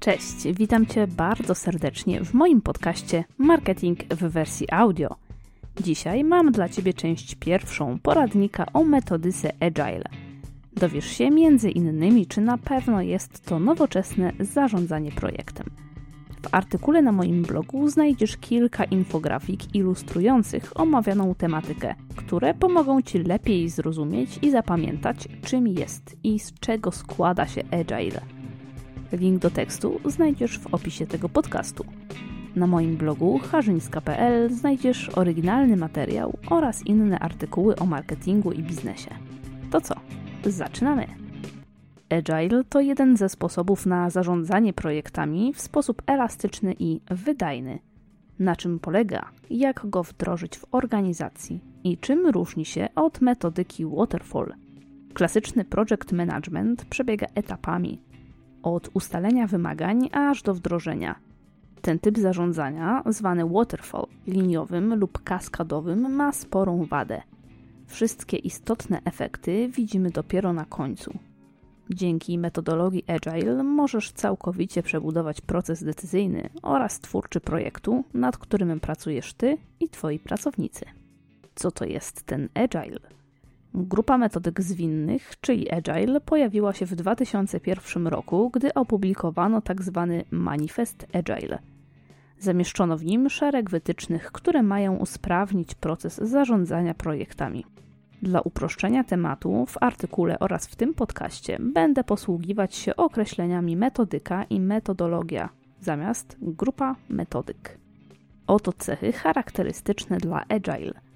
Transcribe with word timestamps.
Cześć, 0.00 0.52
witam 0.54 0.86
Cię 0.86 1.06
bardzo 1.06 1.54
serdecznie 1.54 2.24
w 2.24 2.34
moim 2.34 2.60
podcaście 2.60 3.24
Marketing 3.38 4.14
w 4.14 4.18
wersji 4.18 4.66
audio. 4.72 5.16
Dzisiaj 5.80 6.24
mam 6.24 6.52
dla 6.52 6.68
Ciebie 6.68 6.94
część 6.94 7.34
pierwszą 7.34 7.98
poradnika 7.98 8.66
o 8.72 8.84
metodyce 8.84 9.52
Agile. 9.60 10.04
Dowiesz 10.72 11.06
się 11.06 11.30
między 11.30 11.70
innymi, 11.70 12.26
czy 12.26 12.40
na 12.40 12.58
pewno 12.58 13.02
jest 13.02 13.44
to 13.44 13.58
nowoczesne 13.58 14.32
zarządzanie 14.40 15.12
projektem. 15.12 15.66
W 16.42 16.54
artykule 16.54 17.02
na 17.02 17.12
moim 17.12 17.42
blogu 17.42 17.88
znajdziesz 17.88 18.36
kilka 18.36 18.84
infografik 18.84 19.74
ilustrujących 19.74 20.80
omawianą 20.80 21.34
tematykę, 21.34 21.94
które 22.16 22.54
pomogą 22.54 23.02
Ci 23.02 23.18
lepiej 23.18 23.68
zrozumieć 23.68 24.38
i 24.42 24.50
zapamiętać, 24.50 25.28
czym 25.42 25.68
jest 25.68 26.16
i 26.24 26.38
z 26.38 26.54
czego 26.60 26.92
składa 26.92 27.46
się 27.46 27.62
Agile. 27.70 28.39
Link 29.12 29.42
do 29.42 29.50
tekstu 29.50 30.00
znajdziesz 30.04 30.58
w 30.58 30.74
opisie 30.74 31.06
tego 31.06 31.28
podcastu. 31.28 31.84
Na 32.56 32.66
moim 32.66 32.96
blogu 32.96 33.38
harzyńska.pl 33.38 34.54
znajdziesz 34.54 35.08
oryginalny 35.08 35.76
materiał 35.76 36.38
oraz 36.50 36.86
inne 36.86 37.18
artykuły 37.18 37.76
o 37.76 37.86
marketingu 37.86 38.52
i 38.52 38.62
biznesie. 38.62 39.10
To 39.70 39.80
co? 39.80 39.94
Zaczynamy! 40.44 41.06
Agile 42.10 42.64
to 42.64 42.80
jeden 42.80 43.16
ze 43.16 43.28
sposobów 43.28 43.86
na 43.86 44.10
zarządzanie 44.10 44.72
projektami 44.72 45.52
w 45.54 45.60
sposób 45.60 46.02
elastyczny 46.06 46.74
i 46.78 47.00
wydajny. 47.10 47.78
Na 48.38 48.56
czym 48.56 48.78
polega, 48.78 49.30
jak 49.50 49.80
go 49.84 50.02
wdrożyć 50.02 50.58
w 50.58 50.66
organizacji 50.70 51.60
i 51.84 51.98
czym 51.98 52.26
różni 52.26 52.64
się 52.64 52.88
od 52.94 53.20
metodyki 53.20 53.86
Waterfall. 53.86 54.54
Klasyczny 55.14 55.64
project 55.64 56.12
management 56.12 56.84
przebiega 56.84 57.26
etapami, 57.34 58.00
od 58.62 58.90
ustalenia 58.94 59.46
wymagań 59.46 60.08
aż 60.12 60.42
do 60.42 60.54
wdrożenia. 60.54 61.14
Ten 61.82 61.98
typ 61.98 62.18
zarządzania, 62.18 63.02
zwany 63.06 63.48
waterfall, 63.48 64.06
liniowym 64.26 64.94
lub 64.94 65.22
kaskadowym, 65.24 66.14
ma 66.14 66.32
sporą 66.32 66.84
wadę. 66.84 67.22
Wszystkie 67.86 68.36
istotne 68.36 69.00
efekty 69.04 69.68
widzimy 69.68 70.10
dopiero 70.10 70.52
na 70.52 70.64
końcu. 70.64 71.18
Dzięki 71.90 72.38
metodologii 72.38 73.04
Agile 73.06 73.62
możesz 73.62 74.12
całkowicie 74.12 74.82
przebudować 74.82 75.40
proces 75.40 75.84
decyzyjny 75.84 76.50
oraz 76.62 77.00
twórczy 77.00 77.40
projektu, 77.40 78.04
nad 78.14 78.38
którym 78.38 78.80
pracujesz 78.80 79.34
ty 79.34 79.58
i 79.80 79.88
twoi 79.88 80.18
pracownicy. 80.18 80.84
Co 81.54 81.70
to 81.70 81.84
jest 81.84 82.22
ten 82.22 82.48
Agile? 82.54 83.19
Grupa 83.74 84.18
metodyk 84.18 84.60
zwinnych, 84.60 85.40
czyli 85.40 85.70
Agile, 85.70 86.20
pojawiła 86.20 86.72
się 86.72 86.86
w 86.86 86.94
2001 86.94 88.06
roku, 88.06 88.50
gdy 88.50 88.74
opublikowano 88.74 89.62
tzw. 89.62 90.06
Tak 90.08 90.32
Manifest 90.32 91.06
Agile. 91.12 91.58
Zamieszczono 92.38 92.96
w 92.96 93.04
nim 93.04 93.30
szereg 93.30 93.70
wytycznych, 93.70 94.32
które 94.32 94.62
mają 94.62 94.96
usprawnić 94.96 95.74
proces 95.74 96.16
zarządzania 96.16 96.94
projektami. 96.94 97.64
Dla 98.22 98.40
uproszczenia 98.40 99.04
tematu 99.04 99.66
w 99.66 99.82
artykule 99.82 100.38
oraz 100.38 100.66
w 100.66 100.76
tym 100.76 100.94
podcaście 100.94 101.58
będę 101.60 102.04
posługiwać 102.04 102.74
się 102.74 102.96
określeniami 102.96 103.76
metodyka 103.76 104.44
i 104.44 104.60
metodologia 104.60 105.48
zamiast 105.80 106.36
grupa 106.40 106.96
metodyk. 107.08 107.78
Oto 108.46 108.72
cechy 108.72 109.12
charakterystyczne 109.12 110.18
dla 110.18 110.44
Agile– 110.48 111.00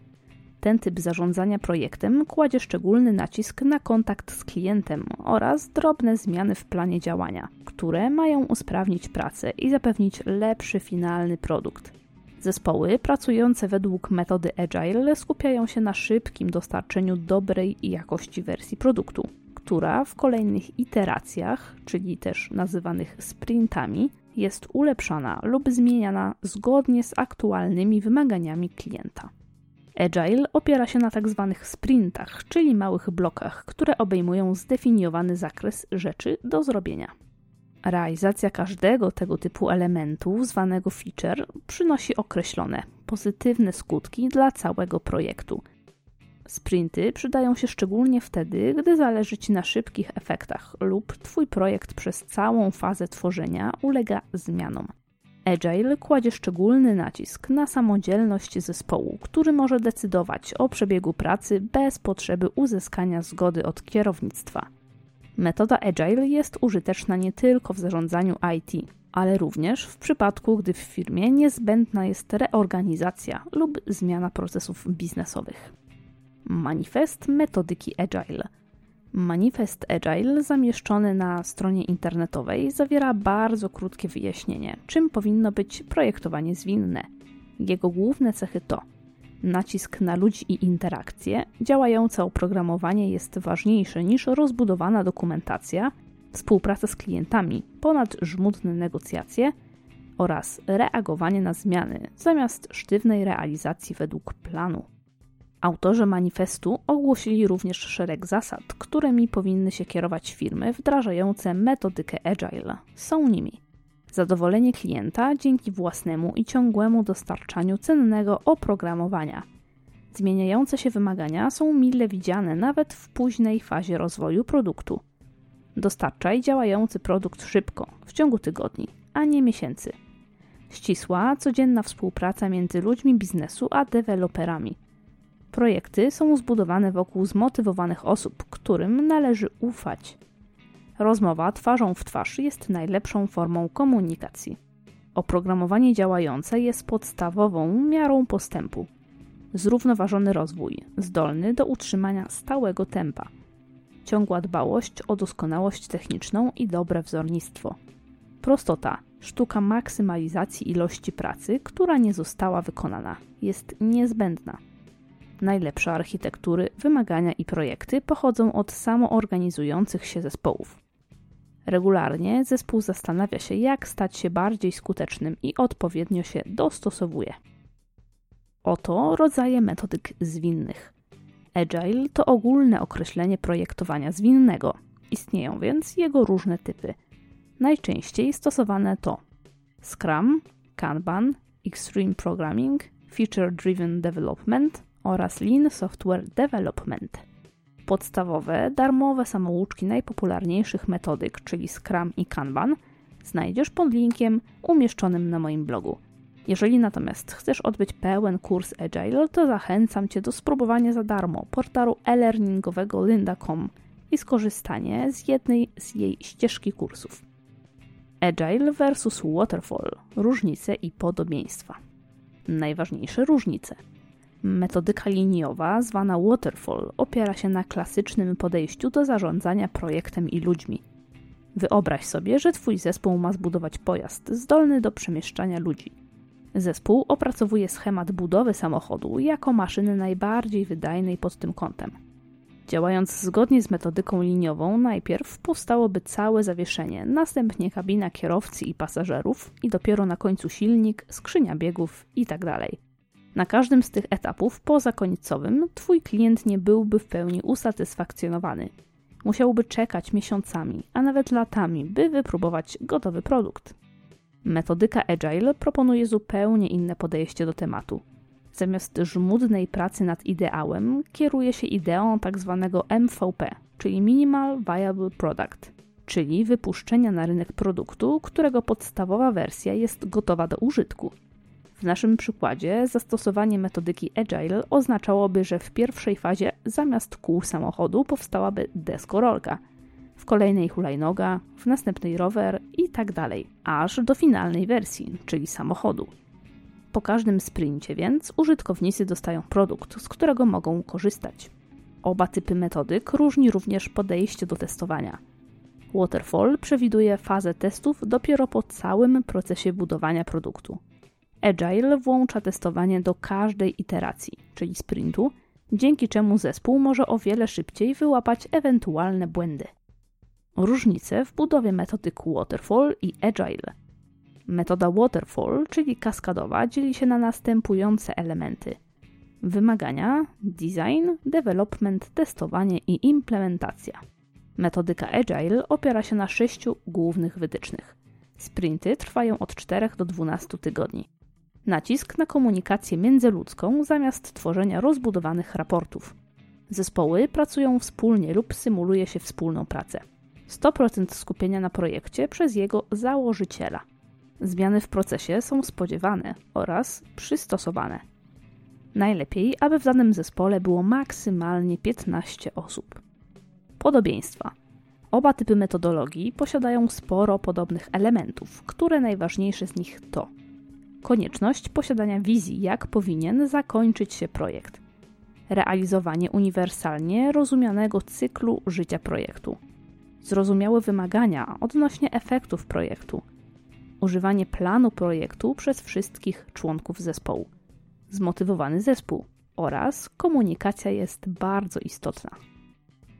ten 0.65 0.79
typ 0.79 1.01
zarządzania 1.01 1.59
projektem 1.59 2.27
kładzie 2.27 2.61
szczególny 2.61 3.12
nacisk 3.12 3.62
na 3.62 3.79
kontakt 3.79 4.33
z 4.33 4.45
klientem 4.45 5.07
oraz 5.19 5.69
drobne 5.69 6.17
zmiany 6.17 6.55
w 6.55 6.65
planie 6.65 7.01
działania, 7.01 7.48
które 7.65 8.11
mają 8.11 8.45
usprawnić 8.45 9.09
pracę 9.09 9.51
i 9.51 9.70
zapewnić 9.70 10.23
lepszy 10.27 10.81
finalny 10.81 11.37
produkt. 11.37 11.92
Zespoły 12.41 12.98
pracujące 12.98 13.69
według 13.69 14.11
metody 14.11 14.51
Agile 14.57 15.17
skupiają 15.17 15.67
się 15.67 15.80
na 15.80 15.95
szybkim 15.95 16.51
dostarczeniu 16.51 17.17
dobrej 17.17 17.77
jakości 17.83 18.42
wersji 18.42 18.77
produktu, 18.77 19.29
która 19.55 20.05
w 20.05 20.14
kolejnych 20.14 20.79
iteracjach, 20.79 21.77
czyli 21.85 22.17
też 22.17 22.51
nazywanych 22.51 23.17
sprintami, 23.19 24.11
jest 24.36 24.69
ulepszana 24.73 25.41
lub 25.42 25.70
zmieniana 25.70 26.35
zgodnie 26.42 27.03
z 27.03 27.14
aktualnymi 27.17 28.01
wymaganiami 28.01 28.69
klienta. 28.69 29.29
Agile 29.98 30.44
opiera 30.52 30.86
się 30.86 30.98
na 30.98 31.10
tzw. 31.10 31.46
Tak 31.55 31.66
sprintach, 31.66 32.44
czyli 32.48 32.74
małych 32.74 33.10
blokach, 33.10 33.64
które 33.64 33.98
obejmują 33.98 34.55
zdefiniowany 34.55 35.36
zakres 35.36 35.86
rzeczy 35.92 36.36
do 36.44 36.62
zrobienia. 36.62 37.12
Realizacja 37.86 38.50
każdego 38.50 39.12
tego 39.12 39.38
typu 39.38 39.70
elementu, 39.70 40.44
zwanego 40.44 40.90
feature, 40.90 41.46
przynosi 41.66 42.16
określone 42.16 42.82
pozytywne 43.06 43.72
skutki 43.72 44.28
dla 44.28 44.52
całego 44.52 45.00
projektu. 45.00 45.62
Sprinty 46.48 47.12
przydają 47.12 47.55
się 47.55 47.68
szczególnie 47.68 48.20
wtedy, 48.20 48.74
gdy 48.78 48.96
zależy 48.96 49.38
Ci 49.38 49.52
na 49.52 49.62
szybkich 49.62 50.11
efektach 50.14 50.76
lub 50.80 51.16
Twój 51.16 51.46
projekt 51.46 51.94
przez 51.94 52.24
całą 52.24 52.70
fazę 52.70 53.08
tworzenia 53.08 53.72
ulega 53.82 54.20
zmianom. 54.32 54.88
Agile 55.44 55.96
kładzie 55.96 56.30
szczególny 56.30 56.94
nacisk 56.94 57.50
na 57.50 57.66
samodzielność 57.66 58.58
zespołu, 58.58 59.18
który 59.20 59.52
może 59.52 59.80
decydować 59.80 60.55
o 60.55 60.68
przebiegu 60.68 61.12
pracy 61.12 61.60
bez 61.60 61.98
potrzeby 61.98 62.48
uzyskania 62.55 63.22
zgody 63.22 63.62
od 63.62 63.82
kierownictwa. 63.82 64.66
Metoda 65.36 65.80
Agile 65.80 66.28
jest 66.28 66.58
użyteczna 66.60 67.16
nie 67.16 67.32
tylko 67.32 67.74
w 67.74 67.78
zarządzaniu 67.78 68.36
IT, 68.56 68.90
ale 69.12 69.38
również 69.38 69.86
w 69.86 69.96
przypadku, 69.96 70.56
gdy 70.56 70.72
w 70.72 70.78
firmie 70.78 71.30
niezbędna 71.30 72.06
jest 72.06 72.32
reorganizacja 72.32 73.44
lub 73.52 73.80
zmiana 73.86 74.30
procesów 74.30 74.86
biznesowych. 74.88 75.72
Manifest 76.44 77.28
metodyki 77.28 77.94
Agile– 78.00 78.48
Manifest 79.17 79.86
Agile 79.89 80.42
zamieszczony 80.42 81.14
na 81.14 81.42
stronie 81.42 81.85
internetowej 81.85 82.70
zawiera 82.70 83.14
bardzo 83.14 83.70
krótkie 83.70 84.08
wyjaśnienie, 84.08 84.77
czym 84.86 85.11
powinno 85.11 85.52
być 85.52 85.83
projektowanie 85.83 86.55
zwinne. 86.55 87.02
Jego 87.61 87.91
główne 87.91 88.33
cechy 88.33 88.61
to 88.61 88.80
nacisk 89.42 90.01
na 90.01 90.17
ludzi 90.17 90.45
i 90.48 90.64
interakcje, 90.64 91.45
działające 91.61 92.24
oprogramowanie 92.24 93.11
jest 93.11 93.39
ważniejsze 93.39 94.05
niż 94.05 94.27
rozbudowana 94.27 95.05
dokumentacja, 95.05 95.92
współpraca 96.33 96.86
z 96.86 96.97
klientami, 96.97 97.63
ponad 97.80 98.17
żmudne 98.23 98.74
negocjacje 98.74 99.53
oraz 100.19 100.61
reagowanie 100.67 101.41
na 101.41 101.53
zmiany 101.53 102.11
zamiast 102.17 102.69
sztywnej 102.73 103.24
realizacji 103.24 103.95
według 103.95 104.35
planu. 104.35 104.93
Autorzy 105.64 106.07
manifestu 106.07 106.79
ogłosili 106.86 107.47
również 107.47 107.77
szereg 107.77 108.27
zasad, 108.27 108.61
którymi 108.79 109.29
powinny 109.29 109.70
się 109.70 109.85
kierować 109.85 110.35
firmy 110.35 110.73
wdrażające 110.73 111.55
metodykę 111.55 112.27
Agile. 112.27 112.77
Są 112.95 113.29
nimi 113.29 113.61
zadowolenie 114.13 114.73
klienta 114.73 115.35
dzięki 115.35 115.70
własnemu 115.70 116.33
i 116.36 116.45
ciągłemu 116.45 117.03
dostarczaniu 117.03 117.79
cennego 117.79 118.41
oprogramowania. 118.45 119.42
Zmieniające 120.14 120.79
się 120.79 120.91
wymagania 120.91 121.51
są 121.51 121.74
mile 121.74 122.08
widziane 122.08 122.57
nawet 122.57 122.95
w 122.95 123.08
późnej 123.08 123.61
fazie 123.61 123.98
rozwoju 123.98 124.45
produktu. 124.45 125.01
Dostarczaj 125.77 126.41
działający 126.41 126.98
produkt 126.98 127.42
szybko, 127.42 127.86
w 128.06 128.12
ciągu 128.12 128.38
tygodni, 128.38 128.88
a 129.14 129.25
nie 129.25 129.43
miesięcy. 129.43 129.93
Ścisła, 130.70 131.37
codzienna 131.37 131.82
współpraca 131.82 132.49
między 132.49 132.81
ludźmi 132.81 133.14
biznesu 133.14 133.69
a 133.70 133.85
deweloperami– 133.85 134.76
Projekty 135.55 136.11
są 136.11 136.37
zbudowane 136.37 136.93
wokół 136.93 137.26
zmotywowanych 137.26 138.06
osób, 138.06 138.44
którym 138.50 139.06
należy 139.06 139.49
ufać. 139.61 140.19
Rozmowa 140.99 141.53
twarzą 141.53 141.95
w 141.95 142.05
twarz 142.05 142.39
jest 142.39 142.69
najlepszą 142.69 143.27
formą 143.27 143.69
komunikacji. 143.69 144.56
Oprogramowanie 145.15 145.95
działające 145.95 146.61
jest 146.61 146.87
podstawową 146.87 147.85
miarą 147.85 148.27
postępu. 148.27 148.87
Zrównoważony 149.55 150.33
rozwój, 150.33 150.79
zdolny 150.97 151.55
do 151.55 151.67
utrzymania 151.67 152.29
stałego 152.29 152.87
tempa. 152.87 153.29
Ciągła 154.05 154.41
dbałość 154.41 155.03
o 155.03 155.17
doskonałość 155.17 155.87
techniczną 155.87 156.53
i 156.57 156.67
dobre 156.67 157.03
wzornictwo. 157.03 157.75
Prostota, 158.43 158.99
sztuka 159.21 159.61
maksymalizacji 159.61 160.71
ilości 160.71 161.12
pracy, 161.12 161.61
która 161.62 161.99
nie 161.99 162.15
została 162.15 162.62
wykonana, 162.62 163.17
jest 163.43 163.75
niezbędna. 163.81 164.59
Najlepsze 165.44 165.93
architektury, 165.93 166.69
wymagania 166.79 167.32
i 167.32 167.44
projekty 167.44 168.00
pochodzą 168.00 168.52
od 168.52 168.73
samoorganizujących 168.73 170.06
się 170.06 170.23
zespołów. 170.23 170.79
Regularnie 171.67 172.44
zespół 172.44 172.81
zastanawia 172.81 173.38
się, 173.38 173.55
jak 173.55 173.88
stać 173.88 174.17
się 174.17 174.31
bardziej 174.31 174.73
skutecznym 174.73 175.37
i 175.43 175.55
odpowiednio 175.56 176.23
się 176.23 176.43
dostosowuje. 176.46 177.35
Oto 178.62 179.17
rodzaje 179.17 179.61
metodyk 179.61 180.12
zwinnych. 180.20 180.94
Agile 181.55 182.08
to 182.12 182.26
ogólne 182.26 182.81
określenie 182.81 183.38
projektowania 183.38 184.12
zwinnego. 184.12 184.75
Istnieją 185.11 185.58
więc 185.58 185.97
jego 185.97 186.25
różne 186.25 186.58
typy. 186.58 186.94
Najczęściej 187.61 188.32
stosowane 188.32 188.97
to 188.97 189.20
Scrum, 189.82 190.40
Kanban, 190.76 191.35
Extreme 191.67 192.14
Programming, 192.14 192.85
Feature 193.14 193.52
Driven 193.52 194.00
Development 194.00 194.94
oraz 195.05 195.41
Lean 195.41 195.71
Software 195.71 196.25
Development. 196.37 197.19
Podstawowe, 197.87 198.71
darmowe 198.71 199.27
samouczki 199.27 199.87
najpopularniejszych 199.87 200.89
metodyk, 200.89 201.41
czyli 201.45 201.69
Scrum 201.69 202.12
i 202.17 202.27
Kanban, 202.27 202.77
znajdziesz 203.25 203.71
pod 203.71 203.95
linkiem 203.95 204.41
umieszczonym 204.62 205.31
na 205.31 205.39
moim 205.39 205.67
blogu. 205.67 205.99
Jeżeli 206.49 206.79
natomiast 206.79 207.33
chcesz 207.33 207.61
odbyć 207.61 207.93
pełen 207.93 208.39
kurs 208.39 208.75
Agile, 208.79 209.29
to 209.29 209.47
zachęcam 209.47 210.09
Cię 210.09 210.21
do 210.21 210.33
spróbowania 210.33 210.93
za 210.93 211.05
darmo 211.05 211.47
portalu 211.50 211.97
e-learningowego 212.05 213.05
lynda.com 213.05 213.69
i 214.11 214.19
skorzystanie 214.19 215.12
z 215.12 215.29
jednej 215.29 215.71
z 215.79 215.95
jej 215.95 216.17
ścieżki 216.21 216.73
kursów. 216.73 217.23
Agile 218.21 218.73
versus 218.73 219.23
Waterfall 219.25 219.91
różnice 220.17 220.75
i 220.75 220.91
podobieństwa. 220.91 221.75
Najważniejsze 222.49 223.25
różnice. 223.25 223.77
Metodyka 224.44 225.11
liniowa, 225.11 225.82
zwana 225.82 226.19
Waterfall, 226.19 226.93
opiera 226.96 227.35
się 227.35 227.49
na 227.49 227.64
klasycznym 227.64 228.37
podejściu 228.37 228.91
do 228.91 229.05
zarządzania 229.05 229.69
projektem 229.69 230.29
i 230.29 230.41
ludźmi. 230.41 230.82
Wyobraź 231.56 232.05
sobie, 232.05 232.38
że 232.38 232.52
Twój 232.52 232.79
zespół 232.79 233.19
ma 233.19 233.32
zbudować 233.32 233.79
pojazd 233.79 234.31
zdolny 234.31 234.81
do 234.81 234.93
przemieszczania 234.93 235.58
ludzi. 235.58 235.93
Zespół 236.55 237.05
opracowuje 237.08 237.69
schemat 237.69 238.12
budowy 238.12 238.55
samochodu 238.55 239.19
jako 239.19 239.52
maszyny 239.52 239.96
najbardziej 239.96 240.64
wydajnej 240.64 241.19
pod 241.19 241.37
tym 241.37 241.52
kątem. 241.52 241.90
Działając 242.69 243.20
zgodnie 243.20 243.62
z 243.62 243.70
metodyką 243.70 244.23
liniową, 244.23 244.79
najpierw 244.79 245.38
powstałoby 245.38 246.00
całe 246.00 246.43
zawieszenie, 246.43 247.06
następnie 247.06 247.70
kabina 247.70 248.11
kierowcy 248.11 248.64
i 248.64 248.75
pasażerów, 248.75 249.55
i 249.62 249.69
dopiero 249.69 250.06
na 250.06 250.17
końcu 250.17 250.49
silnik, 250.49 251.06
skrzynia 251.08 251.56
biegów 251.56 252.06
itd. 252.17 252.67
Na 253.35 253.47
każdym 253.47 253.83
z 253.83 253.91
tych 253.91 254.05
etapów 254.11 254.61
poza 254.61 254.93
końcowym 254.93 255.69
Twój 255.75 256.03
klient 256.03 256.47
nie 256.47 256.59
byłby 256.59 256.99
w 256.99 257.05
pełni 257.05 257.41
usatysfakcjonowany. 257.43 258.69
Musiałby 259.25 259.65
czekać 259.65 260.13
miesiącami, 260.13 260.83
a 260.93 261.03
nawet 261.03 261.33
latami, 261.33 261.85
by 261.85 262.09
wypróbować 262.09 262.79
gotowy 262.81 263.23
produkt. 263.23 263.75
Metodyka 264.45 265.03
Agile 265.07 265.55
proponuje 265.55 266.07
zupełnie 266.07 266.67
inne 266.69 266.97
podejście 266.97 267.47
do 267.47 267.53
tematu. 267.53 268.01
Zamiast 268.53 268.99
żmudnej 269.03 269.67
pracy 269.67 270.05
nad 270.05 270.27
ideałem, 270.27 271.03
kieruje 271.13 271.53
się 271.53 271.67
ideą 271.67 272.19
tzw. 272.19 272.69
Tak 272.73 273.01
MVP, 273.01 273.51
czyli 273.79 274.01
Minimal 274.01 274.59
Viable 274.59 275.11
Product, 275.11 275.73
czyli 276.07 276.45
wypuszczenia 276.45 277.13
na 277.13 277.27
rynek 277.27 277.53
produktu, 277.53 278.21
którego 278.21 278.63
podstawowa 278.63 279.33
wersja 279.33 279.75
jest 279.75 280.09
gotowa 280.09 280.47
do 280.49 280.57
użytku. 280.57 281.13
W 281.85 281.87
naszym 281.87 282.17
przykładzie 282.17 282.87
zastosowanie 282.87 283.59
metodyki 283.59 284.11
Agile 284.15 284.71
oznaczałoby, 284.71 285.45
że 285.45 285.59
w 285.59 285.71
pierwszej 285.71 286.17
fazie 286.17 286.53
zamiast 286.65 287.17
kół 287.17 287.43
samochodu 287.43 288.05
powstałaby 288.05 288.69
deskorolka, 288.75 289.59
w 290.17 290.25
kolejnej 290.25 290.69
hulajnoga, 290.69 291.41
w 291.57 291.67
następnej 291.67 292.17
rower 292.17 292.63
i 292.79 292.89
tak 292.89 293.13
dalej, 293.13 293.47
aż 293.65 294.01
do 294.05 294.15
finalnej 294.15 294.67
wersji, 294.67 295.13
czyli 295.27 295.47
samochodu. 295.47 296.07
Po 296.93 297.03
każdym 297.03 297.41
sprincie 297.41 297.95
więc 297.95 298.33
użytkownicy 298.37 299.05
dostają 299.05 299.43
produkt, 299.43 300.01
z 300.01 300.09
którego 300.09 300.47
mogą 300.47 300.83
korzystać. 300.83 301.51
Oba 302.03 302.27
typy 302.27 302.55
metodyk 302.55 303.13
różni 303.13 303.51
również 303.51 303.89
podejście 303.89 304.47
do 304.47 304.57
testowania. 304.57 305.19
Waterfall 305.95 306.59
przewiduje 306.59 307.17
fazę 307.17 307.55
testów 307.55 308.01
dopiero 308.07 308.47
po 308.47 308.63
całym 308.63 309.23
procesie 309.23 309.73
budowania 309.73 310.25
produktu. 310.25 310.79
Agile 311.44 311.96
włącza 311.96 312.41
testowanie 312.41 313.00
do 313.00 313.14
każdej 313.14 313.81
iteracji, 313.81 314.32
czyli 314.55 314.75
sprintu, 314.75 315.31
dzięki 315.73 316.08
czemu 316.08 316.38
zespół 316.38 316.79
może 316.79 317.06
o 317.06 317.19
wiele 317.19 317.49
szybciej 317.49 317.94
wyłapać 317.94 318.49
ewentualne 318.52 319.26
błędy. 319.26 319.64
Różnice 320.56 321.25
w 321.25 321.35
budowie 321.35 321.73
metodyk 321.73 322.20
Waterfall 322.26 322.96
i 323.02 323.12
Agile. 323.20 323.73
Metoda 324.46 324.91
Waterfall, 324.91 325.64
czyli 325.70 325.96
kaskadowa, 325.96 326.67
dzieli 326.67 326.94
się 326.94 327.06
na 327.06 327.19
następujące 327.19 328.17
elementy: 328.17 328.76
wymagania, 329.43 330.26
design, 330.43 331.11
development, 331.26 332.11
testowanie 332.14 332.79
i 332.79 333.06
implementacja. 333.06 334.00
Metodyka 334.56 335.11
Agile 335.11 335.69
opiera 335.69 336.02
się 336.02 336.17
na 336.17 336.29
sześciu 336.29 336.76
głównych 336.87 337.38
wytycznych. 337.38 337.97
Sprinty 338.37 338.97
trwają 338.97 339.38
od 339.38 339.55
4 339.55 339.88
do 339.99 340.05
12 340.05 340.58
tygodni. 340.58 341.08
Nacisk 341.66 342.19
na 342.19 342.26
komunikację 342.26 342.99
międzyludzką 342.99 343.84
zamiast 343.84 344.34
tworzenia 344.34 344.81
rozbudowanych 344.81 345.55
raportów. 345.55 346.14
Zespoły 346.70 347.28
pracują 347.28 347.78
wspólnie 347.78 348.34
lub 348.34 348.55
symuluje 348.55 349.06
się 349.06 349.20
wspólną 349.20 349.66
pracę. 349.66 350.00
100% 350.49 351.14
skupienia 351.14 351.61
na 351.61 351.70
projekcie 351.70 352.28
przez 352.28 352.55
jego 352.55 352.87
założyciela. 352.93 353.81
Zmiany 354.40 354.81
w 354.81 354.88
procesie 354.88 355.43
są 355.43 355.62
spodziewane 355.62 356.34
oraz 356.55 357.02
przystosowane. 357.16 358.00
Najlepiej, 358.94 359.55
aby 359.61 359.78
w 359.78 359.84
danym 359.84 360.12
zespole 360.12 360.61
było 360.61 360.82
maksymalnie 360.82 361.78
15 361.78 362.55
osób. 362.55 363.02
Podobieństwa. 363.78 364.50
Oba 365.11 365.32
typy 365.32 365.56
metodologii 365.56 366.32
posiadają 366.32 366.88
sporo 366.88 367.38
podobnych 367.38 367.88
elementów, 367.93 368.62
które 368.62 369.00
najważniejsze 369.00 369.66
z 369.66 369.76
nich 369.76 370.00
to 370.11 370.28
konieczność 371.05 371.69
posiadania 371.69 372.21
wizji, 372.21 372.61
jak 372.61 372.87
powinien 372.87 373.49
zakończyć 373.49 374.15
się 374.15 374.29
projekt, 374.29 374.81
realizowanie 375.51 376.31
uniwersalnie 376.31 377.33
rozumianego 377.33 378.01
cyklu 378.01 378.62
życia 378.67 378.99
projektu, 378.99 379.56
zrozumiałe 380.23 380.81
wymagania 380.81 381.56
odnośnie 381.61 382.11
efektów 382.11 382.67
projektu, 382.67 383.23
używanie 384.01 384.47
planu 384.47 384.91
projektu 384.91 385.55
przez 385.55 385.81
wszystkich 385.81 386.47
członków 386.53 387.01
zespołu, 387.01 387.49
zmotywowany 388.11 388.81
zespół 388.81 389.25
oraz 389.57 390.09
komunikacja 390.09 390.91
jest 390.91 391.29
bardzo 391.29 391.81
istotna. 391.81 392.31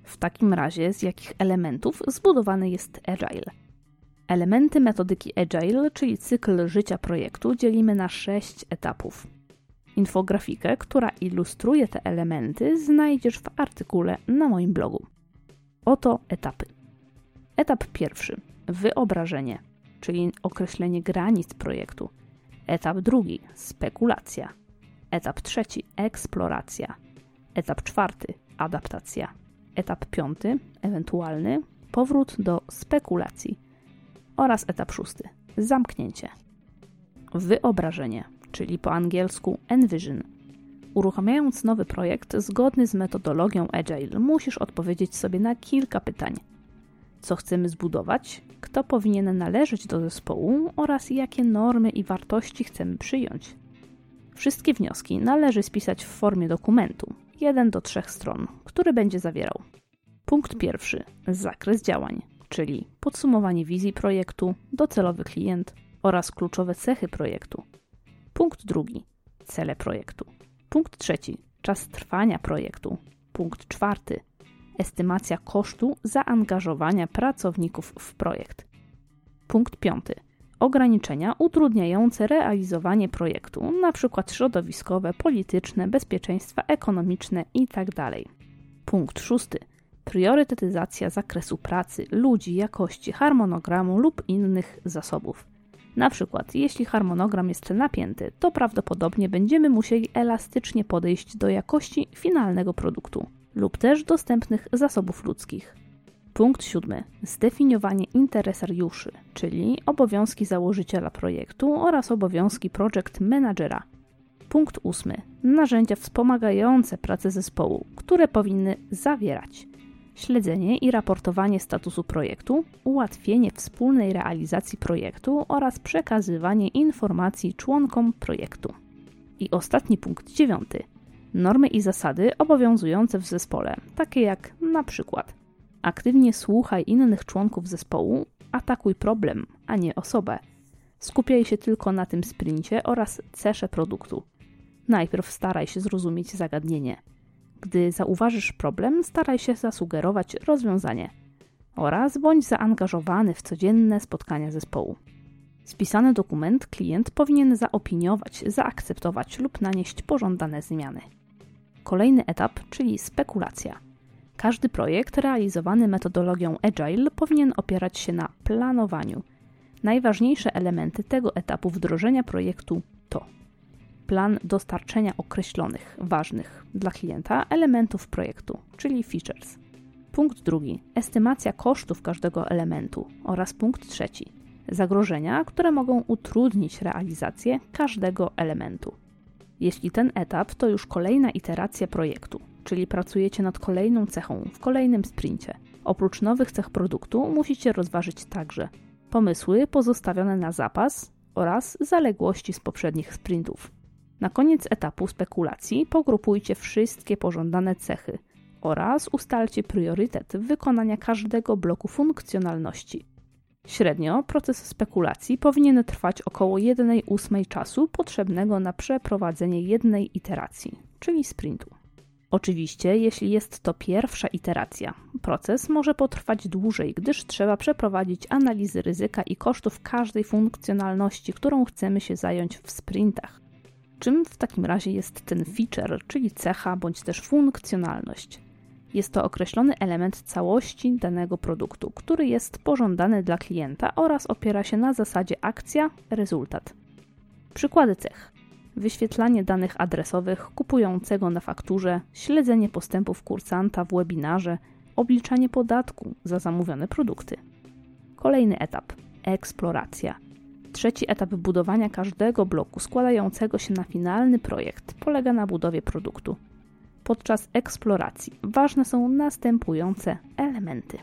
W 0.05 0.17
takim 0.17 0.55
razie 0.55 0.93
z 0.93 1.03
jakich 1.03 1.33
elementów 1.39 2.03
zbudowany 2.09 2.71
jest 2.71 3.01
Agile? 3.07 3.64
Elementy 4.29 4.81
metodyki 4.81 5.33
Agile, 5.41 5.91
czyli 5.91 6.19
cykl 6.19 6.69
życia 6.69 6.99
projektu, 6.99 7.55
dzielimy 7.55 7.95
na 7.95 8.09
sześć 8.09 8.65
etapów. 8.71 9.27
Infografikę, 9.97 10.77
która 10.77 11.09
ilustruje 11.21 11.89
te 11.89 12.05
elementy, 12.05 12.85
znajdziesz 12.85 13.39
w 13.39 13.49
artykule 13.57 14.17
na 14.29 14.49
moim 14.49 14.73
blogu. 14.73 15.07
Oto 15.85 16.21
etapy. 16.29 16.67
Etap 17.57 17.85
pierwszy 17.93 18.41
wyobrażenie, 18.67 19.59
czyli 20.01 20.33
określenie 20.43 21.03
granic 21.03 21.55
projektu. 21.55 22.11
Etap 22.67 23.01
drugi 23.01 23.41
spekulacja. 23.55 24.53
Etap 25.11 25.41
trzeci 25.41 25.85
eksploracja. 25.97 26.95
Etap 27.55 27.83
czwarty 27.83 28.35
adaptacja. 28.59 29.33
Etap 29.75 30.07
piąty 30.07 30.59
ewentualny 30.83 31.63
powrót 31.93 32.37
do 32.39 32.63
spekulacji 32.71 33.64
oraz 34.37 34.65
etap 34.69 34.93
szósty 34.93 35.29
zamknięcie. 35.57 36.29
Wyobrażenie, 37.35 38.25
czyli 38.53 38.79
po 38.79 38.93
angielsku 38.93 39.59
envision. 39.69 40.23
Uruchamiając 40.95 41.65
nowy 41.65 41.85
projekt 41.85 42.37
zgodny 42.37 42.87
z 42.87 42.95
metodologią 42.95 43.69
Agile, 43.73 44.19
musisz 44.19 44.59
odpowiedzieć 44.59 45.17
sobie 45.17 45.41
na 45.41 45.57
kilka 45.57 46.01
pytań. 46.01 46.35
Co 47.21 47.37
chcemy 47.37 47.69
zbudować, 47.69 48.43
kto 48.61 48.85
powinien 48.85 49.39
należeć 49.39 49.87
do 49.87 50.01
zespołu 50.01 50.71
oraz 50.77 51.11
jakie 51.11 51.45
normy 51.45 51.91
i 51.91 52.05
wartości 52.05 52.65
chcemy 52.65 52.99
przyjąć. 52.99 53.57
Wszystkie 54.35 54.75
wnioski 54.75 55.19
należy 55.19 55.63
spisać 55.63 56.05
w 56.05 56.09
formie 56.09 56.49
dokumentu, 56.49 57.15
1 57.41 57.71
do 57.71 57.81
3 57.81 58.03
stron, 58.07 58.47
który 58.65 58.93
będzie 58.93 59.19
zawierał. 59.19 59.63
Punkt 60.25 60.59
pierwszy: 60.59 61.05
zakres 61.29 61.83
działań 61.83 62.34
czyli 62.55 62.87
podsumowanie 63.01 63.65
wizji 63.65 63.93
projektu, 63.93 64.55
docelowy 64.73 65.25
klient 65.25 65.75
oraz 66.03 66.31
kluczowe 66.31 66.75
cechy 66.75 67.09
projektu. 67.09 67.63
Punkt 68.33 68.65
drugi 68.65 69.05
cele 69.45 69.77
projektu. 69.77 70.25
Punkt 70.69 70.99
trzeci 70.99 71.39
czas 71.63 71.89
trwania 71.89 72.39
projektu. 72.39 72.99
Punkt 73.33 73.69
czwarty 73.69 74.21
estymacja 74.79 75.39
kosztu 75.39 75.97
zaangażowania 76.03 77.07
pracowników 77.07 77.95
w 77.99 78.15
projekt. 78.15 78.67
Punkt 79.47 79.77
piąty 79.77 80.15
ograniczenia 80.61 81.35
utrudniające 81.39 82.27
realizowanie 82.27 83.09
projektu, 83.09 83.65
np. 83.65 84.23
środowiskowe, 84.31 85.15
polityczne, 85.15 85.89
bezpieczeństwa 85.89 86.63
ekonomiczne 86.69 87.45
itd. 87.55 87.93
Tak 87.95 88.15
Punkt 88.85 89.21
szósty 89.21 89.59
priorytetyzacja 90.05 91.11
zakresu 91.11 91.59
pracy, 91.59 92.07
ludzi, 92.11 92.55
jakości, 92.55 93.13
harmonogramu 93.13 93.99
lub 93.99 94.23
innych 94.29 94.81
zasobów. 94.85 95.47
Na 95.97 96.11
przykład, 96.11 96.55
jeśli 96.55 96.85
harmonogram 96.85 97.49
jest 97.49 97.71
napięty, 97.71 98.33
to 98.39 98.51
prawdopodobnie 98.51 99.29
będziemy 99.29 99.71
musieli 99.71 100.09
elastycznie 100.15 100.85
podejść 100.85 101.37
do 101.37 101.49
jakości 101.49 102.09
finalnego 102.15 102.75
produktu 102.75 103.27
lub 103.55 103.79
też 103.79 104.05
dostępnych 104.05 104.69
zasobów 104.73 105.25
ludzkich. 105.25 105.77
Punkt 106.33 106.65
siódmy. 106.65 107.05
Zdefiniowanie 107.23 108.05
interesariuszy, 108.05 109.13
czyli 109.35 109.79
obowiązki 109.87 110.45
założyciela 110.45 111.11
projektu 111.11 111.81
oraz 111.81 112.11
obowiązki 112.11 112.71
project 112.71 113.21
managera. 113.21 113.83
Punkt 114.49 114.79
ósmy. 114.83 115.15
Narzędzia 115.43 115.97
wspomagające 115.97 116.99
pracę 116.99 117.31
zespołu, 117.31 117.87
które 117.97 118.29
powinny 118.29 118.77
zawierać 118.91 119.67
śledzenie 120.15 120.77
i 120.77 120.91
raportowanie 120.91 121.61
statusu 121.61 122.05
projektu, 122.05 122.65
ułatwienie 122.85 123.51
wspólnej 123.51 124.13
realizacji 124.13 124.79
projektu 124.79 125.45
oraz 125.49 125.79
przekazywanie 125.79 126.69
informacji 126.69 127.55
członkom 127.55 128.13
projektu. 128.13 128.75
I 129.41 129.51
ostatni 129.51 129.99
punkt 129.99 130.31
dziewiąty. 130.33 130.83
Normy 131.35 131.67
i 131.67 131.81
zasady 131.81 132.39
obowiązujące 132.39 133.19
w 133.19 133.27
zespole, 133.27 133.77
takie 133.97 134.21
jak 134.21 134.53
na 134.61 134.85
przykład 134.85 135.35
aktywnie 135.85 136.33
słuchaj 136.33 136.85
innych 136.87 137.25
członków 137.25 137.69
zespołu, 137.69 138.27
atakuj 138.53 138.95
problem, 138.95 139.47
a 139.67 139.77
nie 139.77 139.95
osobę. 139.95 140.39
Skupiaj 140.99 141.45
się 141.45 141.59
tylko 141.59 141.93
na 141.93 142.07
tym 142.07 142.25
sprincie 142.25 142.83
oraz 142.83 143.23
cesze 143.33 143.69
produktu. 143.69 144.23
Najpierw 144.89 145.31
staraj 145.31 145.67
się 145.67 145.81
zrozumieć 145.81 146.31
zagadnienie. 146.31 147.03
Gdy 147.65 147.93
zauważysz 147.93 148.53
problem, 148.53 149.05
staraj 149.05 149.39
się 149.39 149.55
zasugerować 149.57 150.37
rozwiązanie 150.47 151.11
oraz 151.77 152.19
bądź 152.19 152.45
zaangażowany 152.47 153.35
w 153.35 153.43
codzienne 153.43 154.01
spotkania 154.01 154.51
zespołu. 154.51 154.97
Spisany 155.65 156.13
dokument 156.13 156.67
klient 156.67 157.11
powinien 157.11 157.57
zaopiniować, 157.57 158.45
zaakceptować 158.47 159.39
lub 159.39 159.61
nanieść 159.61 160.03
pożądane 160.03 160.63
zmiany. 160.63 161.01
Kolejny 161.85 162.27
etap, 162.27 162.61
czyli 162.71 162.99
spekulacja. 162.99 163.79
Każdy 164.37 164.69
projekt 164.69 165.19
realizowany 165.19 165.89
metodologią 165.89 166.57
Agile 166.63 167.11
powinien 167.11 167.53
opierać 167.57 167.99
się 167.99 168.13
na 168.13 168.29
planowaniu. 168.45 169.23
Najważniejsze 169.83 170.55
elementy 170.55 171.05
tego 171.05 171.37
etapu 171.37 171.71
wdrożenia 171.71 172.23
projektu 172.23 172.83
to 173.09 173.27
plan 174.07 174.39
dostarczenia 174.45 175.13
określonych, 175.17 175.97
ważnych 176.01 176.67
dla 176.75 176.91
klienta 176.91 177.45
elementów 177.51 178.09
projektu, 178.09 178.59
czyli 178.77 179.03
features. 179.03 179.59
Punkt 180.13 180.43
drugi 180.43 180.83
estymacja 180.95 181.53
kosztów 181.53 182.03
każdego 182.03 182.49
elementu 182.51 183.07
oraz 183.25 183.53
punkt 183.55 183.89
trzeci 183.89 184.33
zagrożenia, 184.69 185.45
które 185.45 185.73
mogą 185.73 186.05
utrudnić 186.07 186.83
realizację 186.83 187.61
każdego 187.73 188.33
elementu. 188.37 188.95
Jeśli 189.61 189.91
ten 189.91 190.13
etap 190.15 190.55
to 190.55 190.69
już 190.69 190.87
kolejna 190.87 191.31
iteracja 191.31 191.87
projektu, 191.87 192.41
czyli 192.65 192.87
pracujecie 192.87 193.43
nad 193.43 193.59
kolejną 193.59 194.07
cechą 194.07 194.49
w 194.53 194.59
kolejnym 194.59 195.05
sprincie. 195.05 195.55
Oprócz 195.85 196.23
nowych 196.23 196.53
cech 196.53 196.71
produktu 196.71 197.33
musicie 197.33 197.73
rozważyć 197.73 198.25
także 198.25 198.69
pomysły 199.11 199.67
pozostawione 199.67 200.37
na 200.37 200.53
zapas 200.53 201.13
oraz 201.35 201.79
zaległości 201.81 202.53
z 202.53 202.61
poprzednich 202.61 203.15
sprintów. 203.15 203.71
Na 204.25 204.31
koniec 204.31 204.67
etapu 204.71 205.07
spekulacji 205.07 205.87
pogrupujcie 205.87 206.55
wszystkie 206.55 207.17
pożądane 207.17 207.77
cechy 207.77 208.19
oraz 208.61 209.09
ustalcie 209.13 209.63
priorytet 209.63 210.37
wykonania 210.37 210.97
każdego 210.97 211.57
bloku 211.57 211.89
funkcjonalności. 211.89 213.05
Średnio 213.67 214.23
proces 214.23 214.67
spekulacji 214.67 215.39
powinien 215.39 215.85
trwać 215.85 216.23
około 216.23 216.59
1,8 216.59 217.49
czasu 217.49 217.89
potrzebnego 217.89 218.61
na 218.61 218.73
przeprowadzenie 218.73 219.63
jednej 219.63 220.17
iteracji, 220.17 220.79
czyli 220.99 221.25
sprintu. 221.25 221.71
Oczywiście, 222.31 222.97
jeśli 222.97 223.31
jest 223.31 223.61
to 223.61 223.75
pierwsza 223.75 224.29
iteracja, 224.29 224.95
proces 225.23 225.69
może 225.69 225.95
potrwać 225.95 226.49
dłużej, 226.49 226.95
gdyż 226.95 227.25
trzeba 227.27 227.57
przeprowadzić 227.57 228.27
analizy 228.31 228.83
ryzyka 228.83 229.23
i 229.23 229.37
kosztów 229.37 229.81
każdej 229.81 230.25
funkcjonalności, 230.25 231.33
którą 231.33 231.65
chcemy 231.65 232.01
się 232.01 232.17
zająć 232.17 232.59
w 232.59 232.71
sprintach. 232.71 233.44
Czym 233.99 234.25
w 234.25 234.37
takim 234.37 234.65
razie 234.65 234.93
jest 234.93 235.21
ten 235.21 235.45
feature, 235.45 235.99
czyli 236.07 236.31
cecha 236.31 236.77
bądź 236.77 237.03
też 237.03 237.21
funkcjonalność? 237.21 238.41
Jest 238.95 239.13
to 239.13 239.25
określony 239.25 239.75
element 239.79 240.23
całości 240.23 240.97
danego 240.97 241.39
produktu, 241.39 241.91
który 241.91 242.27
jest 242.27 242.59
pożądany 242.59 243.23
dla 243.23 243.39
klienta 243.39 243.95
oraz 243.95 244.27
opiera 244.27 244.63
się 244.63 244.77
na 244.77 244.93
zasadzie 244.93 245.35
akcja-rezultat. 245.41 246.75
Przykłady 247.55 247.97
cech: 247.97 248.33
wyświetlanie 248.77 249.45
danych 249.45 249.81
adresowych 249.81 250.51
kupującego 250.55 251.31
na 251.31 251.41
fakturze, 251.41 252.01
śledzenie 252.13 252.69
postępów 252.69 253.23
kursanta 253.23 253.85
w 253.85 253.95
webinarze, 253.95 254.59
obliczanie 254.97 255.49
podatku 255.49 256.15
za 256.25 256.39
zamówione 256.39 256.89
produkty. 256.89 257.37
Kolejny 258.17 258.59
etap 258.59 258.93
eksploracja. 259.23 260.24
Trzeci 260.75 261.11
etap 261.11 261.35
budowania 261.35 261.91
każdego 261.91 262.47
bloku 262.47 262.81
składającego 262.81 263.59
się 263.59 263.75
na 263.75 263.85
finalny 263.85 264.39
projekt 264.39 264.95
polega 264.95 265.33
na 265.33 265.47
budowie 265.47 265.83
produktu. 265.83 266.37
Podczas 267.05 267.49
eksploracji 267.53 268.33
ważne 268.43 268.85
są 268.85 269.09
następujące 269.09 270.17
elementy. 270.37 270.99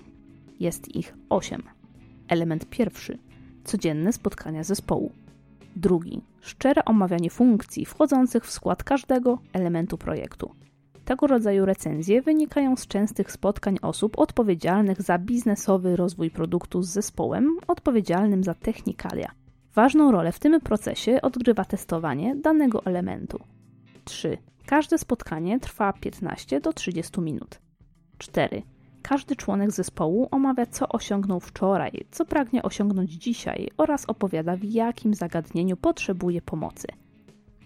Jest 0.60 0.96
ich 0.96 1.14
8. 1.30 1.64
Element 2.28 2.70
pierwszy 2.70 3.18
codzienne 3.64 4.14
spotkania 4.14 4.64
zespołu. 4.64 5.12
Drugi 5.76 6.22
szczere 6.42 6.86
omawianie 6.86 7.30
funkcji 7.30 7.86
wchodzących 7.86 8.46
w 8.46 8.52
skład 8.52 8.84
każdego 8.84 9.40
elementu 9.54 9.98
projektu. 9.98 10.52
Tego 11.06 11.28
rodzaju 11.28 11.66
recenzje 11.66 12.22
wynikają 12.22 12.76
z 12.76 12.88
częstych 12.88 13.32
spotkań 13.32 13.78
osób 13.82 14.20
odpowiedzialnych 14.20 15.02
za 15.02 15.18
biznesowy 15.18 15.96
rozwój 15.96 16.30
produktu 16.30 16.82
z 16.82 16.90
zespołem 16.90 17.58
odpowiedzialnym 17.68 18.44
za 18.44 18.54
technikalia. 18.54 19.41
Ważną 19.76 20.12
rolę 20.12 20.32
w 20.32 20.40
tym 20.40 20.62
procesie 20.62 21.22
odgrywa 21.22 21.66
testowanie 21.66 22.36
danego 22.36 22.86
elementu. 22.86 23.40
3. 24.06 24.38
Każde 24.66 24.98
spotkanie 24.98 25.60
trwa 25.60 25.94
15 25.94 26.62
do 26.62 26.74
30 26.74 27.22
minut. 27.22 27.60
4. 28.18 28.62
Każdy 29.02 29.36
członek 29.36 29.72
zespołu 29.72 30.28
omawia, 30.32 30.66
co 30.66 30.90
osiągnął 30.90 31.40
wczoraj, 31.40 31.92
co 32.12 32.26
pragnie 32.26 32.64
osiągnąć 32.64 33.12
dzisiaj 33.12 33.70
oraz 33.78 34.06
opowiada, 34.06 34.56
w 34.56 34.64
jakim 34.64 35.14
zagadnieniu 35.14 35.78
potrzebuje 35.78 36.42
pomocy. 36.42 36.88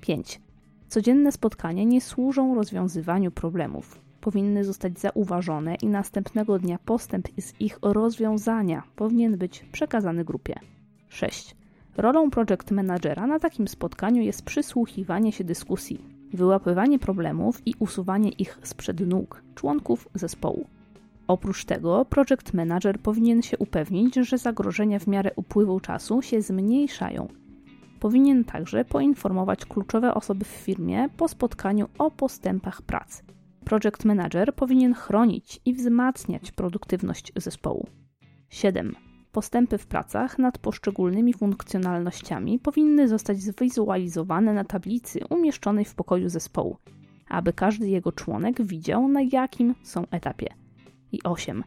5. 0.02 0.42
Codzienne 0.88 1.32
spotkania 1.32 1.84
nie 1.84 2.02
służą 2.02 2.56
rozwiązywaniu 2.56 3.32
problemów. 3.32 4.02
Powinny 4.22 4.64
zostać 4.64 5.00
zauważone 5.00 5.76
i 5.76 5.88
następnego 5.88 6.60
dnia 6.60 6.80
postęp 6.86 7.28
z 7.38 7.62
ich 7.62 7.80
rozwiązania 7.82 8.84
powinien 8.96 9.38
być 9.38 9.66
przekazany 9.72 10.26
grupie. 10.26 10.60
6. 11.10 11.56
Rolą 11.98 12.30
project 12.30 12.72
managera 12.72 13.28
na 13.28 13.40
takim 13.40 13.68
spotkaniu 13.68 14.22
jest 14.22 14.46
przysłuchiwanie 14.46 15.32
się 15.32 15.44
dyskusji, 15.44 16.02
wyłapywanie 16.34 17.00
problemów 17.00 17.62
i 17.66 17.74
usuwanie 17.80 18.30
ich 18.30 18.60
sprzed 18.64 19.08
nóg 19.08 19.44
członków 19.56 20.10
zespołu. 20.14 20.68
Oprócz 21.28 21.66
tego, 21.66 22.06
project 22.06 22.54
manager 22.54 23.00
powinien 23.00 23.42
się 23.42 23.58
upewnić, 23.58 24.16
że 24.16 24.38
zagrożenia 24.38 25.00
w 25.00 25.08
miarę 25.08 25.32
upływu 25.36 25.80
czasu 25.80 26.22
się 26.22 26.42
zmniejszają. 26.42 27.28
Powinien 28.00 28.44
także 28.44 28.86
poinformować 28.86 29.66
kluczowe 29.66 30.14
osoby 30.14 30.46
w 30.46 30.48
firmie 30.48 31.10
po 31.18 31.28
spotkaniu 31.28 31.88
o 31.98 32.12
postępach 32.12 32.82
pracy. 32.82 33.24
Project 33.66 34.06
manager 34.06 34.56
powinien 34.56 34.94
chronić 34.94 35.62
i 35.66 35.74
wzmacniać 35.74 36.52
produktywność 36.52 37.32
zespołu. 37.36 37.88
7. 38.50 38.96
Postępy 39.36 39.78
w 39.78 39.88
pracach 39.88 40.40
nad 40.40 40.58
poszczególnymi 40.58 41.34
funkcjonalnościami 41.34 42.60
powinny 42.60 43.08
zostać 43.08 43.42
zwizualizowane 43.42 44.54
na 44.54 44.64
tablicy 44.64 45.20
umieszczonej 45.30 45.86
w 45.86 45.96
pokoju 45.96 46.30
zespołu, 46.30 46.78
aby 47.30 47.54
każdy 47.54 47.88
jego 47.88 48.12
członek 48.12 48.62
widział, 48.62 49.08
na 49.08 49.22
jakim 49.32 49.76
są 49.84 50.04
etapie 50.12 50.48
i 51.12 51.24
8. 51.24 51.64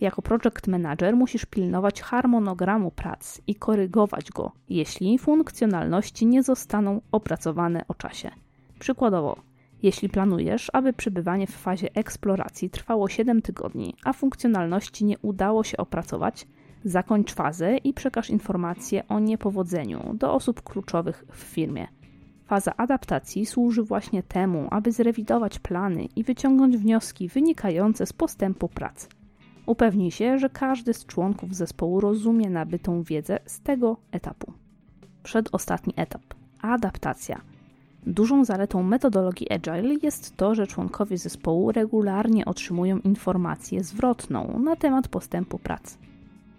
Jako 0.00 0.22
project 0.22 0.66
manager 0.66 1.16
musisz 1.16 1.46
pilnować 1.46 2.02
harmonogramu 2.02 2.90
prac 2.90 3.40
i 3.46 3.54
korygować 3.54 4.30
go, 4.30 4.52
jeśli 4.68 5.18
funkcjonalności 5.18 6.26
nie 6.26 6.42
zostaną 6.42 7.00
opracowane 7.12 7.84
o 7.88 7.94
czasie. 7.94 8.30
Przykładowo, 8.78 9.36
jeśli 9.82 10.08
planujesz, 10.08 10.70
aby 10.72 10.92
przebywanie 10.92 11.46
w 11.46 11.56
fazie 11.56 11.88
eksploracji 11.94 12.70
trwało 12.70 13.08
7 13.08 13.42
tygodni, 13.42 13.94
a 14.04 14.12
funkcjonalności 14.12 15.04
nie 15.04 15.18
udało 15.18 15.64
się 15.64 15.76
opracować, 15.76 16.46
zakończ 16.84 17.34
fazę 17.34 17.76
i 17.76 17.92
przekaż 17.92 18.30
informacje 18.30 19.08
o 19.08 19.20
niepowodzeniu 19.20 20.14
do 20.14 20.34
osób 20.34 20.62
kluczowych 20.62 21.24
w 21.32 21.36
firmie. 21.36 21.88
Faza 22.44 22.76
adaptacji 22.76 23.46
służy 23.46 23.82
właśnie 23.82 24.22
temu, 24.22 24.68
aby 24.70 24.92
zrewidować 24.92 25.58
plany 25.58 26.04
i 26.16 26.24
wyciągnąć 26.24 26.76
wnioski 26.76 27.28
wynikające 27.28 28.06
z 28.06 28.12
postępu 28.12 28.68
prac. 28.68 29.08
Upewnij 29.66 30.10
się, 30.10 30.38
że 30.38 30.50
każdy 30.50 30.94
z 30.94 31.06
członków 31.06 31.54
zespołu 31.54 32.00
rozumie 32.00 32.50
nabytą 32.50 33.02
wiedzę 33.02 33.38
z 33.46 33.60
tego 33.60 33.96
etapu. 34.12 34.52
Przedostatni 35.22 35.92
etap 35.96 36.22
adaptacja. 36.62 37.40
Dużą 38.06 38.44
zaletą 38.44 38.82
metodologii 38.82 39.52
Agile 39.52 39.94
jest 40.02 40.36
to, 40.36 40.54
że 40.54 40.66
członkowie 40.66 41.18
zespołu 41.18 41.72
regularnie 41.72 42.44
otrzymują 42.44 42.98
informację 42.98 43.84
zwrotną 43.84 44.58
na 44.58 44.76
temat 44.76 45.08
postępu 45.08 45.58
prac. 45.58 45.98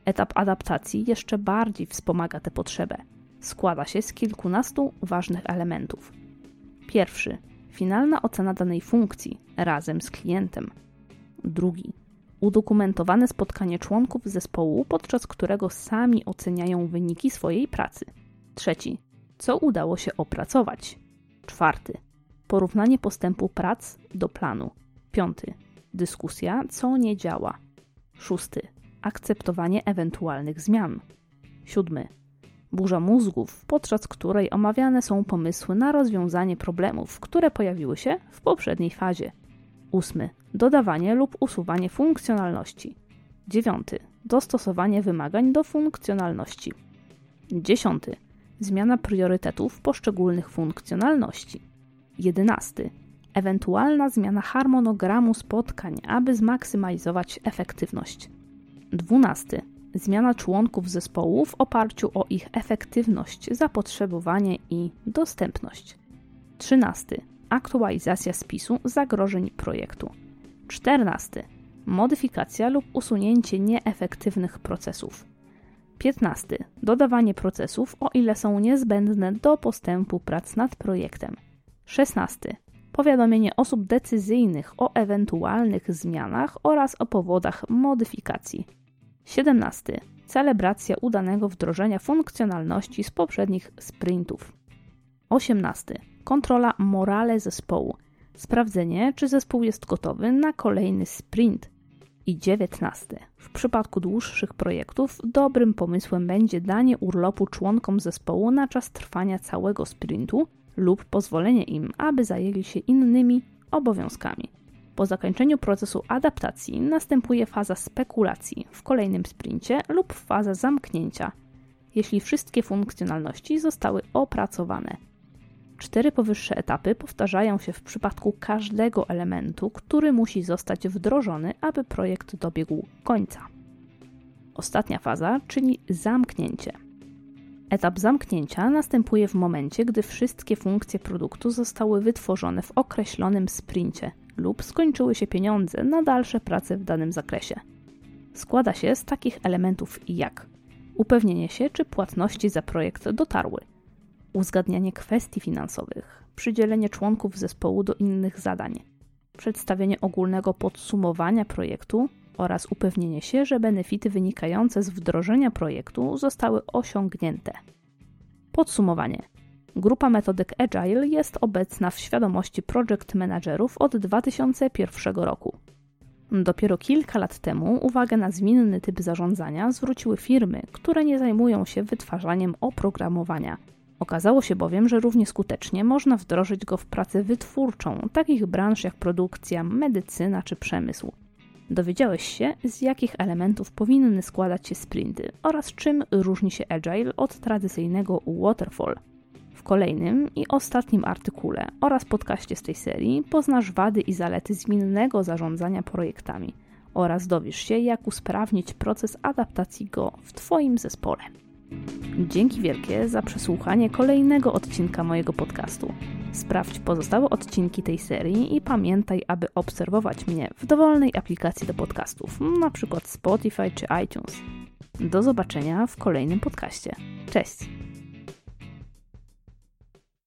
Etap 0.10 0.34
adaptacji 0.36 1.04
jeszcze 1.08 1.38
bardziej 1.38 1.88
wspomaga 1.88 2.40
tę 2.40 2.52
potrzebę. 2.52 2.98
Składa 3.40 3.86
się 3.86 4.02
z 4.02 4.14
kilkunastu 4.14 4.94
ważnych 5.02 5.42
elementów. 5.46 6.14
Pierwszy 6.88 7.38
finalna 7.72 8.22
ocena 8.22 8.54
danej 8.54 8.82
funkcji 8.82 9.40
razem 9.58 10.02
z 10.02 10.12
klientem. 10.12 10.72
Drugi 11.44 11.94
udokumentowane 12.40 13.28
spotkanie 13.28 13.80
członków 13.80 14.22
zespołu, 14.26 14.86
podczas 14.86 15.28
którego 15.28 15.70
sami 15.70 16.26
oceniają 16.26 16.88
wyniki 16.88 17.32
swojej 17.32 17.68
pracy. 17.68 18.06
Trzeci 18.56 18.98
co 19.38 19.58
udało 19.58 19.98
się 19.98 20.12
opracować. 20.18 21.00
Czwarty 21.46 21.94
porównanie 22.48 23.00
postępu 23.00 23.50
prac 23.50 23.98
do 24.16 24.30
planu. 24.30 24.72
Piąty 25.12 25.54
dyskusja, 25.94 26.64
co 26.70 26.98
nie 26.98 27.18
działa. 27.18 27.58
Szósty 28.14 28.79
akceptowanie 29.02 29.86
ewentualnych 29.86 30.62
zmian. 30.62 31.00
Siódmy. 31.66 32.08
Burza 32.72 33.00
mózgów, 33.00 33.66
podczas 33.66 34.08
której 34.08 34.52
omawiane 34.52 35.02
są 35.02 35.24
pomysły 35.24 35.76
na 35.76 35.92
rozwiązanie 35.92 36.58
problemów, 36.58 37.20
które 37.20 37.52
pojawiły 37.52 37.98
się 37.98 38.18
w 38.32 38.42
poprzedniej 38.42 38.90
fazie. 38.90 39.32
Ósmy. 39.92 40.30
Dodawanie 40.54 41.16
lub 41.16 41.38
usuwanie 41.40 41.90
funkcjonalności. 41.90 42.96
Dziewiąty. 43.48 44.00
Dostosowanie 44.26 45.02
wymagań 45.02 45.54
do 45.54 45.64
funkcjonalności. 45.64 46.74
Dziesiąty. 47.52 48.16
Zmiana 48.60 48.98
priorytetów 48.98 49.82
poszczególnych 49.82 50.50
funkcjonalności. 50.50 51.62
Jedenasty. 52.20 52.90
Ewentualna 53.34 54.10
zmiana 54.10 54.42
harmonogramu 54.42 55.34
spotkań, 55.34 55.96
aby 56.08 56.36
zmaksymalizować 56.36 57.40
efektywność. 57.44 58.30
12. 58.92 59.62
Zmiana 59.94 60.34
członków 60.34 60.90
zespołu 60.90 61.46
w 61.46 61.56
oparciu 61.56 62.12
o 62.14 62.26
ich 62.30 62.50
efektywność, 62.54 63.50
zapotrzebowanie 63.52 64.58
i 64.70 64.92
dostępność. 65.06 65.98
13. 66.58 67.22
Aktualizacja 67.50 68.34
spisu 68.34 68.80
zagrożeń 68.84 69.52
projektu. 69.52 70.10
14. 70.68 71.44
Modyfikacja 71.86 72.70
lub 72.70 72.86
usunięcie 72.94 73.60
nieefektywnych 73.60 74.60
procesów. 74.60 75.26
15. 75.98 76.58
Dodawanie 76.84 77.34
procesów, 77.34 77.96
o 78.00 78.10
ile 78.14 78.36
są 78.36 78.60
niezbędne 78.60 79.32
do 79.32 79.58
postępu 79.58 80.20
prac 80.20 80.56
nad 80.56 80.76
projektem. 80.76 81.36
16. 81.86 82.56
Powiadomienie 82.92 83.56
osób 83.56 83.86
decyzyjnych 83.86 84.74
o 84.78 84.94
ewentualnych 84.94 85.94
zmianach 85.94 86.58
oraz 86.64 86.96
o 87.00 87.06
powodach 87.06 87.70
modyfikacji. 87.70 88.79
17. 89.30 90.02
Celebracja 90.26 90.96
udanego 91.02 91.50
wdrożenia 91.50 92.00
funkcjonalności 92.00 93.04
z 93.04 93.12
poprzednich 93.12 93.72
sprintów. 93.80 94.54
18. 95.30 96.02
Kontrola 96.24 96.74
morale 96.78 97.40
zespołu. 97.40 97.96
Sprawdzenie, 98.36 99.14
czy 99.16 99.28
zespół 99.28 99.64
jest 99.64 99.86
gotowy 99.86 100.32
na 100.32 100.54
kolejny 100.54 101.06
sprint. 101.06 101.70
I 102.26 102.38
19. 102.38 103.20
W 103.38 103.50
przypadku 103.50 104.00
dłuższych 104.00 104.54
projektów 104.54 105.18
dobrym 105.24 105.74
pomysłem 105.74 106.28
będzie 106.28 106.62
danie 106.62 106.98
urlopu 106.98 107.48
członkom 107.48 108.00
zespołu 108.00 108.52
na 108.52 108.68
czas 108.68 108.92
trwania 108.92 109.40
całego 109.40 109.86
sprintu 109.86 110.48
lub 110.78 111.06
pozwolenie 111.06 111.64
im, 111.64 111.92
aby 111.98 112.26
zajęli 112.26 112.64
się 112.64 112.80
innymi 112.80 113.42
obowiązkami. 113.72 114.59
Po 115.00 115.06
zakończeniu 115.06 115.58
procesu 115.58 116.04
adaptacji 116.08 116.82
następuje 116.82 117.46
faza 117.46 117.76
spekulacji 117.76 118.68
w 118.72 118.84
kolejnym 118.84 119.26
sprincie 119.26 119.82
lub 119.90 120.14
faza 120.14 120.54
zamknięcia, 120.54 121.32
jeśli 121.96 122.20
wszystkie 122.20 122.64
funkcjonalności 122.64 123.60
zostały 123.60 124.02
opracowane. 124.14 124.98
Cztery 125.78 126.12
powyższe 126.12 126.58
etapy 126.58 126.96
powtarzają 126.96 127.58
się 127.58 127.74
w 127.74 127.82
przypadku 127.82 128.36
każdego 128.40 129.10
elementu, 129.10 129.70
który 129.70 130.14
musi 130.14 130.44
zostać 130.44 130.88
wdrożony, 130.88 131.54
aby 131.62 131.84
projekt 131.84 132.36
dobiegł 132.36 132.86
końca. 133.04 133.48
Ostatnia 134.54 135.00
faza, 135.00 135.40
czyli 135.48 135.80
zamknięcie. 135.90 136.72
Etap 137.70 138.00
zamknięcia 138.00 138.70
następuje 138.70 139.28
w 139.28 139.34
momencie, 139.34 139.86
gdy 139.86 140.04
wszystkie 140.04 140.56
funkcje 140.56 141.00
produktu 141.00 141.52
zostały 141.52 142.02
wytworzone 142.02 142.62
w 142.62 142.72
określonym 142.76 143.50
sprincie 143.50 144.12
lub 144.40 144.64
skończyły 144.64 145.16
się 145.16 145.28
pieniądze 145.28 145.84
na 145.84 146.04
dalsze 146.04 146.40
prace 146.40 146.78
w 146.78 146.84
danym 146.84 147.12
zakresie. 147.12 147.56
Składa 148.34 148.74
się 148.74 148.96
z 148.96 149.06
takich 149.06 149.40
elementów 149.44 150.00
jak 150.08 150.46
upewnienie 150.96 151.50
się, 151.50 151.70
czy 151.70 151.86
płatności 151.86 152.50
za 152.50 152.62
projekt 152.62 153.10
dotarły, 153.10 153.62
uzgadnianie 154.34 154.92
kwestii 154.92 155.40
finansowych, 155.40 156.24
przydzielenie 156.36 156.90
członków 156.90 157.38
zespołu 157.38 157.84
do 157.84 157.94
innych 157.94 158.40
zadań, 158.40 158.80
przedstawienie 159.38 160.02
ogólnego 160.02 160.54
podsumowania 160.54 161.46
projektu 161.46 162.10
oraz 162.38 162.68
upewnienie 162.72 163.22
się, 163.22 163.46
że 163.46 163.60
benefity 163.60 164.10
wynikające 164.10 164.84
z 164.84 164.90
wdrożenia 164.90 165.52
projektu 165.52 166.18
zostały 166.18 166.62
osiągnięte. 166.66 167.52
Podsumowanie. 168.52 169.39
Grupa 169.76 170.10
metodyk 170.10 170.54
Agile 170.58 171.08
jest 171.08 171.38
obecna 171.42 171.90
w 171.90 172.00
świadomości 172.00 172.64
project 172.64 173.16
managerów 173.16 173.78
od 173.78 173.98
2001 173.98 175.16
roku. 175.16 175.58
Dopiero 176.32 176.78
kilka 176.78 177.20
lat 177.20 177.40
temu 177.40 177.86
uwagę 177.86 178.18
na 178.18 178.32
zwinny 178.32 178.82
typ 178.82 179.02
zarządzania 179.02 179.72
zwróciły 179.72 180.18
firmy, 180.18 180.62
które 180.72 181.06
nie 181.06 181.20
zajmują 181.20 181.66
się 181.66 181.84
wytwarzaniem 181.84 182.56
oprogramowania. 182.62 183.58
Okazało 184.00 184.42
się 184.42 184.56
bowiem, 184.56 184.90
że 184.90 185.00
równie 185.00 185.26
skutecznie 185.26 185.84
można 185.84 186.18
wdrożyć 186.18 186.66
go 186.66 186.78
w 186.78 186.86
pracę 186.86 187.24
wytwórczą 187.24 188.10
takich 188.14 188.46
branż 188.46 188.84
jak 188.84 188.96
produkcja, 188.96 189.64
medycyna 189.64 190.44
czy 190.44 190.56
przemysł. 190.56 191.12
Dowiedziałeś 191.70 192.24
się, 192.24 192.54
z 192.64 192.82
jakich 192.82 193.16
elementów 193.18 193.72
powinny 193.72 194.22
składać 194.22 194.68
się 194.68 194.76
sprinty 194.76 195.32
oraz 195.44 195.74
czym 195.74 196.04
różni 196.12 196.52
się 196.52 196.64
Agile 196.70 197.16
od 197.16 197.40
tradycyjnego 197.40 198.22
Waterfall– 198.28 198.96
w 199.60 199.64
kolejnym 199.64 200.30
i 200.36 200.48
ostatnim 200.48 201.06
artykule 201.06 201.68
oraz 201.82 202.06
podcaście 202.06 202.56
z 202.56 202.62
tej 202.62 202.76
serii 202.76 203.24
poznasz 203.30 203.72
wady 203.72 204.02
i 204.02 204.14
zalety 204.14 204.54
zmiennego 204.54 205.24
zarządzania 205.24 205.84
projektami 205.84 206.54
oraz 206.94 207.28
dowiesz 207.28 207.56
się, 207.56 207.78
jak 207.78 208.08
usprawnić 208.08 208.74
proces 208.74 209.18
adaptacji 209.22 209.86
go 209.86 210.12
w 210.24 210.34
Twoim 210.34 210.78
zespole. 210.78 211.24
Dzięki 212.30 212.62
wielkie 212.62 213.10
za 213.10 213.22
przesłuchanie 213.22 213.90
kolejnego 213.90 214.54
odcinka 214.54 215.04
mojego 215.04 215.34
podcastu. 215.34 215.94
Sprawdź 216.32 216.80
pozostałe 216.80 217.30
odcinki 217.30 217.84
tej 217.84 217.98
serii 217.98 218.56
i 218.56 218.62
pamiętaj, 218.62 219.22
aby 219.28 219.48
obserwować 219.56 220.28
mnie 220.28 220.50
w 220.58 220.66
dowolnej 220.66 221.12
aplikacji 221.18 221.68
do 221.68 221.74
podcastów, 221.74 222.40
np. 222.42 222.98
Spotify 223.04 223.72
czy 223.72 223.86
iTunes. 224.04 224.42
Do 225.00 225.24
zobaczenia 225.24 225.88
w 225.88 225.98
kolejnym 225.98 226.40
podcaście. 226.40 226.96
Cześć! 227.32 227.89